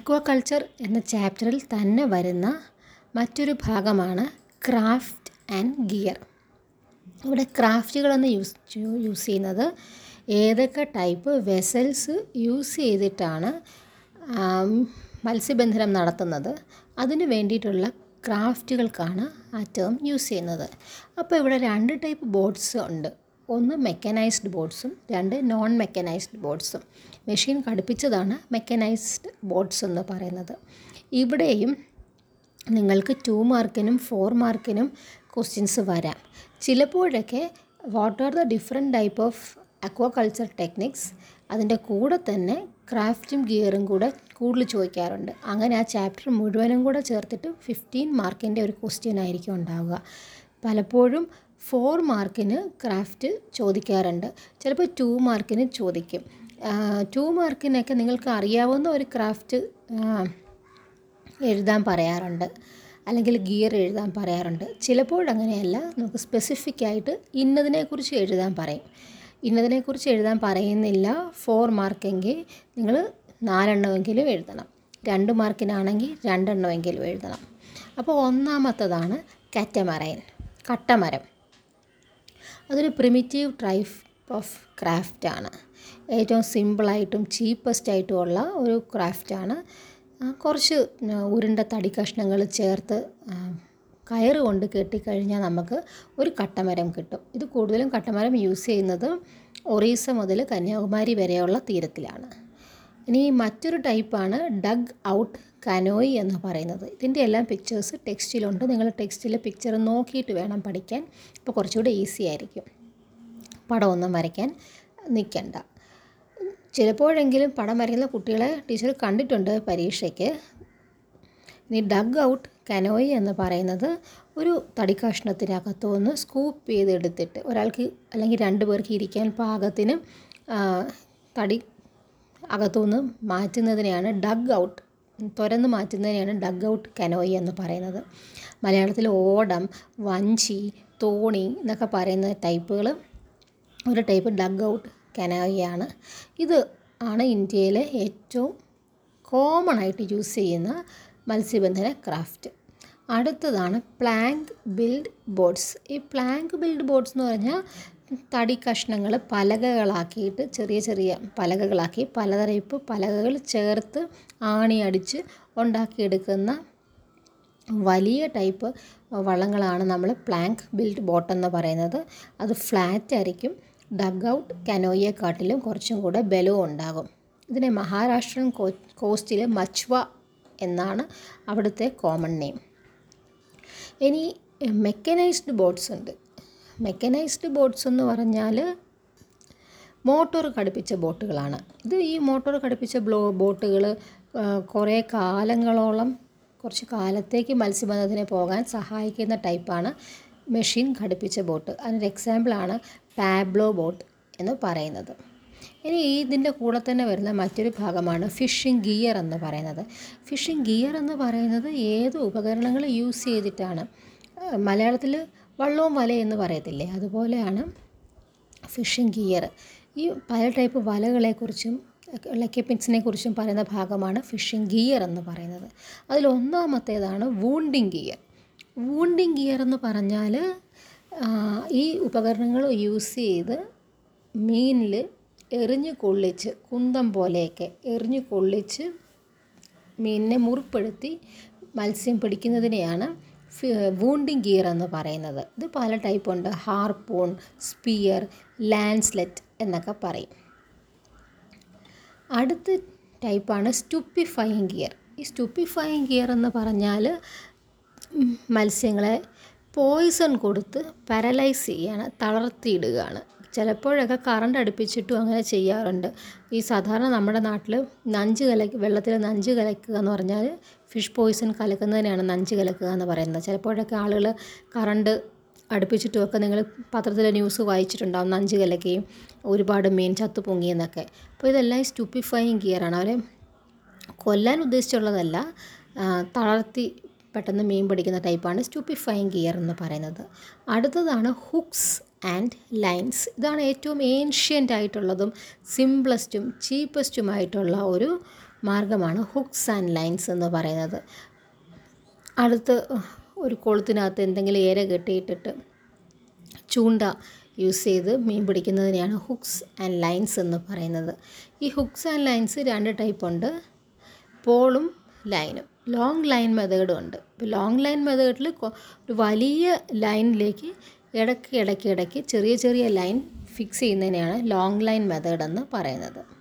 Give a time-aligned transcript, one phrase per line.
[0.00, 2.46] Aquaculture എന്ന ചാപ്റ്ററിൽ തന്നെ വരുന്ന
[3.16, 4.24] മറ്റൊരു ഭാഗമാണ്
[4.66, 6.18] ക്രാഫ്റ്റ് ആൻഡ് ഗിയർ.
[7.24, 8.54] ഇവിടെ ക്രാഫ്റ്റുകളെന്ന് യൂസ്
[9.06, 9.66] യൂസ് ചെയ്യുന്നത്
[10.42, 13.50] ഏതൊക്കെ ടൈപ്പ് വെസൽസ് യൂസ് ചെയ്തിട്ടാണ്
[15.26, 16.52] മത്സ്യബന്ധനം നടത്തുന്നത്.
[17.04, 17.86] അതിന് വേണ്ടിയിട്ടുള്ള
[18.26, 19.26] ക്രാഫ്റ്റുകൾക്കാണ്
[19.56, 20.66] ആ ടേം യൂസ് ചെയ്യുന്നത്.
[21.20, 23.10] അപ്പോൾ ഇവിടെ രണ്ട് ടൈപ്പ് ബോട്ട്സ് ഉണ്ട്.
[23.50, 26.82] ഒന്ന് മെക്കനൈസ്ഡ് ബോട്ട്സും രണ്ട് നോൺ മെക്കനൈസ്ഡ് ബോട്ട്സും
[27.28, 30.54] മെഷീൻ ഘടിപ്പിച്ചതാണ് മെക്കനൈസ്ഡ് ബോട്ട്സ് എന്ന് പറയുന്നത്.
[31.12, 31.76] ഇവിടെയും
[32.70, 34.92] നിങ്ങൾക്ക് ടു മാർക്കിനും ഫോർ മാർക്കിനും
[35.34, 36.18] ക്വസ്റ്റ്യൻസ് വരാം.
[36.60, 37.50] ചിലപ്പോഴൊക്കെ
[37.86, 41.08] what are the different type of aquaculture techniques
[41.50, 45.32] അതിന്റെ കൂടെ തന്നെ ക്രാഫ്റ്റും ഗിയറും കൂടെ കൂടുതൽ ചോദിക്കാറുണ്ട്.
[45.44, 50.02] അങ്ങനെ ആ ചാപ്റ്റർ മുഴുവനും കൂടെ ചേർത്തിട്ട് ഫിഫ്റ്റീൻ മാർക്കിന്റെ ഒരു ക്വസ്റ്റ്യൻ ആയിരിക്കും ഉണ്ടാവുക.
[50.64, 51.30] പലപ്പോഴും
[51.68, 54.32] ഫോർ മാർക്കിന് ക്രാഫ്റ്റ് ചോദിക്കാറുണ്ട്.
[54.60, 56.22] ചിലപ്പോൾ ടു മാർക്കിന് ചോദിക്കും.
[57.16, 59.56] ടു മാർക്കിനൊക്കെ നിങ്ങൾക്ക് അറിയാവുന്ന ഒരു ക്രാഫ്റ്റ്
[61.44, 62.44] എഴുതാൻ പറയാറുണ്ട്.
[63.08, 64.80] അല്ലെങ്കിൽ ഗിയർ എഴുതാൻ പറയാറുണ്ട്.
[64.80, 68.80] ചിലപ്പോഴങ്ങനെയല്ല നമുക്ക് സ്പെസിഫിക് ആയിട്ട് ഇന്നതിനെക്കുറിച്ച് എഴുതാൻ പറയും.
[69.42, 71.32] ഇന്നതിനെക്കുറിച്ച് എഴുതാൻ പറയുന്നില്ല.
[71.36, 72.44] ഫോർ മാർക്കെങ്കിൽ
[72.78, 73.08] നിങ്ങൾ
[73.42, 74.66] നാലെണ്ണമെങ്കിലും എഴുതണം.
[75.08, 77.38] രണ്ട് മാർക്കിനാണെങ്കിൽ രണ്ടെണ്ണമെങ്കിലും എഴുതണം.
[77.98, 79.18] അപ്പോൾ ഒന്നാമത്തതാണ്
[79.56, 80.20] കാറ്റമറൈൻ
[80.72, 81.29] കട്ടമരം.
[82.70, 83.96] അതൊരു പ്രിമിറ്റീവ് ടൈപ്പ്
[84.38, 85.50] ഓഫ് ക്രാഫ്റ്റാണ്
[86.18, 87.22] ഏറ്റവും സിമ്പിളായിട്ടും
[87.92, 89.56] ആയിട്ടുമുള്ള ഒരു ക്രാഫ്റ്റാണ്
[90.42, 90.76] കുറച്ച്
[91.36, 92.98] ഉരുണ്ട തടി കഷ്ണങ്ങൾ ചേർത്ത്
[94.06, 95.76] കയറ് കൊണ്ട് കെട്ടിക്കഴിഞ്ഞാൽ നമുക്ക്
[96.20, 97.20] ഒരു കട്ടമരം കിട്ടും.
[97.36, 99.08] ഇത് കൂടുതലും കട്ടമരം യൂസ് ചെയ്യുന്നത്
[99.74, 102.28] ഒറീസ മുതൽ കന്യാകുമാരി വരെയുള്ള തീരത്തിലാണ്.
[103.08, 106.84] ഇനി മറ്റൊരു ടൈപ്പാണ് ഡഗ് ഔട്ട് കനോയി എന്ന് പറയുന്നത്.
[106.86, 111.02] ഇതിന്റെ എല്ലാം പിക്ചേഴ്സ് ടെക്സ്റ്റിലുണ്ട് നിങ്ങൾ ടെക്സ്റ്റിലെ പിക്ചർ നോക്കിയിട്ട് വേണം പഠിക്കാൻ.
[111.38, 112.64] അപ്പോൾ കുറച്ചുകൂടി ഈസി ആയിരിക്കും.
[113.70, 114.48] പടമൊന്നും വരയ്ക്കാൻ
[115.08, 115.56] നിൽക്കണ്ട.
[116.74, 120.28] ചിലപ്പോഴെങ്കിലും പടം വരയ്ക്കുന്ന കുട്ടികളെ ടീച്ചർ കണ്ടിട്ടുണ്ട് പരീക്ഷയ്ക്ക്.
[121.68, 123.88] ഇനി ഡഗ് ഔട്ട് കനോയി എന്ന് പറയുന്നത്
[124.36, 129.94] ഒരു തടി കഷ്ണത്തിനകത്തു നിന്ന് സ്കൂപ്പ് ചെയ്തെടുത്തിട്ട് ഒരാൾക്ക് അല്ലെങ്കിൽ രണ്ട് പേർക്ക് ഇരിക്കാൻ പാകത്തിന്
[131.36, 131.58] തടി
[132.50, 134.82] അകത്തുനിന്ന് മാറ്റുന്നതിനെയാണ് ഡഗ് ഔട്ട്
[135.38, 138.04] തുരന്ന് മാറ്റുന്നതിനെയാണ് ഡഗ് ഔട്ട് കനോയി എന്ന് പറയുന്നത്.
[138.64, 139.68] മലയാളത്തിൽ ഓടം
[140.00, 142.96] വഞ്ചി തോണി എന്നൊക്കെ പറയുന്ന ടൈപ്പുകൾ
[143.90, 145.86] ഒരു ടൈപ്പ് ഡഗ് ഔട്ട് കനോയിയാണ്.
[146.38, 146.58] ഇത്
[147.02, 148.52] ആണ് ഇന്ത്യയിലെ ഏറ്റവും
[149.24, 150.84] കോമൺ ആയിട്ട് യൂസ് ചെയ്യുന്ന
[151.28, 152.50] മത്സ്യബന്ധന ക്രാഫ്റ്റ്
[153.10, 157.62] അടുത്തതാണ് പ്ലാങ്ക് ബിൽഡ് ബോട്ട്സ് ഈ പ്ലാങ്ക് ബിൽഡ് ബോട്ട്സ് എന്ന് പറഞ്ഞാൽ
[158.34, 164.00] തടി കഷ്ണങ്ങൾ പലകകളാക്കിയിട്ട് ചെറിയ ചെറിയ പലകകളാക്കി പലതരയിപ്പ് പലകകൾ ചേർത്ത്
[164.42, 165.18] ആണി അടിച്ച്
[165.56, 166.50] ഉണ്ടാക്കിയെടുക്കുന്ന
[167.68, 168.68] വലിയ ടൈപ്പ്
[169.26, 171.98] വള്ളങ്ങളാണ് നമ്മൾ പ്ലാങ്ക് ബിൽഡ് ബോട്ട് എന്ന് പറയുന്നത്.
[172.40, 173.52] അത് ഫ്ലാറ്റ് ആയിരിക്കും.
[174.00, 177.06] ഡഗ് ഔട്ട് കനോയെക്കാട്ടിലും കുറച്ചും കൂടെ ബലവും ഉണ്ടാകും.
[177.48, 178.48] ഇതിനെ മഹാരാഷ്ട്രൻ
[178.94, 179.92] കോസ്റ്റിലെ മച്വ
[180.62, 181.04] എന്നാണ്
[181.50, 182.58] അവിടുത്തെ കോമൺ നെയിം.
[184.00, 184.24] ഇനി
[184.86, 186.12] മെക്കനൈസ്ഡ് ബോട്ട്സ് ഉണ്ട്.
[186.86, 188.56] മെക്കനൈസ്ഡ് ബോട്ട്സ് എന്ന് പറഞ്ഞാൽ
[190.08, 191.58] മോട്ടോർ ഘടിപ്പിച്ച ബോട്ടുകളാണ്.
[191.86, 193.84] ഇത് ഈ മോട്ടോർ ഘടിപ്പിച്ച ബ്ലോ ബോട്ടുകൾ
[194.72, 196.10] കുറേ കാലങ്ങളോളം
[196.62, 199.90] കുറച്ച് കാലത്തേക്ക് മത്സ്യബന്ധനത്തിന് പോകാൻ സഹായിക്കുന്ന ടൈപ്പാണ്
[200.56, 201.72] മെഷീൻ ഘടിപ്പിച്ച ബോട്ട്.
[201.82, 202.76] അതിനൊരു എക്സാമ്പിളാണ്
[203.18, 204.02] പാബ്ലോ ബോട്ട്
[204.40, 205.12] എന്ന് പറയുന്നത്.
[205.86, 209.82] ഇനി ഇതിന്റെ കൂടെ തന്നെ വരുന്ന മറ്റൊരു ഭാഗമാണ് ഫിഷിംഗ് ഗിയർ എന്ന് പറയുന്നത്.
[210.28, 213.84] ഫിഷിംഗ് ഗിയർ എന്ന് പറയുന്നത് ഏത് ഉപകരണങ്ങൾ യൂസ് ചെയ്തിട്ടാണ്?
[214.68, 215.14] മലയാളത്തിൽ
[215.60, 216.86] വള്ളവും വല എന്ന് പറയത്തില്ലേ?
[216.86, 217.62] അതുപോലെയാണ്
[218.66, 219.44] ഫിഷിംഗ് ഗിയർ
[219.96, 221.74] ഈ പല ടൈപ്പ് വലകളെക്കുറിച്ചും
[222.44, 225.68] എക്യുപ്മെൻസിനെ കുറിച്ചും പറയുന്ന ഭാഗമാണ് ഫിഷിംഗ് ഗിയർ എന്ന് പറയുന്നത്.
[226.10, 228.18] അതിൽ ഒന്നാമത്തേതാണ് വൂണ്ടിങ് ഗിയർ
[228.78, 230.34] വൂണ്ടിങ് ഗിയർ എന്ന് പറഞ്ഞാൽ
[231.72, 233.56] ഈ ഉപകരണങ്ങൾ യൂസ് ചെയ്ത്
[234.34, 234.94] മീനിൽ
[235.52, 238.84] എറിഞ്ഞ് കൊള്ളിച്ച് കുന്തം പോലെയൊക്കെ എറിഞ്ഞ് കൊള്ളിച്ച്
[239.98, 241.10] മീനിനെ മുറിപ്പെടുത്തി
[241.76, 243.06] മത്സ്യം പിടിക്കുന്നതിനെയാണ്
[244.00, 245.42] വൂണ്ടിങ് ഗിയർ എന്ന് പറയുന്നത്.
[245.58, 246.48] ഇത് പല ടൈപ്പ് ഉണ്ട്.
[246.64, 247.30] ഹാർപൂൺ
[247.68, 248.22] സ്പിയർ
[248.72, 250.34] ലാൻസ്ലെറ്റ് എന്നൊക്കെ പറയും.
[252.38, 252.76] അടുത്ത
[253.24, 257.06] ടൈപ്പാണ് സ്റ്റുപ്പിഫയിങ് ഗിയർ ഈ സ്റ്റുപ്പിഫയിങ് ഗിയർ എന്ന് പറഞ്ഞാൽ
[258.56, 259.16] മത്സ്യങ്ങളെ
[259.76, 263.20] പോയിസൺ കൊടുത്ത് പാരലൈസ് ചെയ്യാണ് തളർത്തിയിടുകയാണ്.
[263.54, 266.08] ചിലപ്പോഴൊക്കെ കറണ്ട് അടുപ്പിച്ചിട്ടും അങ്ങനെ ചെയ്യാറുണ്ട്.
[266.52, 267.74] ഈ സാധാരണ നമ്മുടെ നാട്ടിൽ
[268.06, 270.46] നഞ്ച് കല വെള്ളത്തിൽ നഞ്ച് കലക്കുക എന്ന് പറഞ്ഞാൽ
[270.92, 273.42] ഫിഷ് പോയിസൺ കലക്കുന്നതിനാണ് നഞ്ച് കലക്കുക എന്ന് പറയുന്നത്.
[273.42, 274.26] ചിലപ്പോഴൊക്കെ ആളുകൾ
[274.76, 275.12] കറണ്ട്
[275.72, 276.60] അടുപ്പിച്ചിട്ടുമൊക്കെ നിങ്ങൾ
[276.94, 279.04] പത്രത്തിലെ ന്യൂസ് വായിച്ചിട്ടുണ്ടാവും നഞ്ച് കലക്കുകയും
[279.44, 283.14] ഒരുപാട് മീൻ ചത്തു പൊങ്ങിയെന്നൊക്കെ അപ്പോൾ ഇതെല്ലാം സ്റ്റുപ്പിഫയിങ് ഗിയറാണ് അവരെ
[284.16, 285.36] കൊല്ലാൻ ഉദ്ദേശിച്ചുള്ളതല്ല
[286.36, 286.86] തളർത്തി
[287.34, 290.24] പെട്ടെന്ന് മീൻ പിടിക്കുന്ന ടൈപ്പാണ് സ്റ്റൂപ്പിഫൈങ് ഗിയർ എന്ന് പറയുന്നത്.
[290.68, 293.28] അടുത്തതാണ് ഹുക്സ് ആൻഡ് ലൈൻസ്.
[293.38, 295.32] ഇതാണ് ഏറ്റവും ഏൻഷ്യന്റ് ആയിട്ടുള്ളതും
[295.76, 298.20] സിംപ്ലസ്റ്റും ചീപ്പസ്റ്റുമായിട്ടുള്ള ഒരു
[298.64, 301.02] മാർഗമാണ് ഹുക്സ് ആൻഡ് ലൈൻസ് എന്ന് പറയുന്നത്.
[302.38, 302.86] അടുത്ത്
[303.38, 305.54] ഒരു കൊളുത്തിനകത്ത് എന്തെങ്കിലും ഏര കെട്ടിയിട്ടിട്ട്
[306.70, 307.02] ചൂണ്ട
[307.58, 311.14] യൂസ് ചെയ്ത് മീൻ പിടിക്കുന്നതിനെയാണ് ഹുക്സ് ആൻഡ് ലൈൻസ് എന്ന് പറയുന്നത്.
[311.62, 313.62] ഈ ഹുക്സ് ആൻഡ് ലൈൻസ് രണ്ട് ടൈപ്പ് ഉണ്ട്.
[314.44, 314.96] പോളും
[315.26, 315.69] ലൈനും.
[315.88, 317.16] ലോങ് ലൈൻ മെതേഡും ഉണ്ട്.
[317.16, 320.72] ഇപ്പോൾ ലോങ് ലൈൻ മെതേഡിൽ ഒരു വലിയ ലൈനിലേക്ക്
[321.14, 323.22] ഇടയ്ക്ക് ഇടയ്ക്ക് ഇടയ്ക്ക് ചെറിയ ചെറിയ ലൈൻ
[323.54, 326.39] ഫിക്സ് ചെയ്യുന്നതിനെയാണ് ലോങ് ലൈൻ മെത്തേഡ് എന്ന് പറയുന്നത്.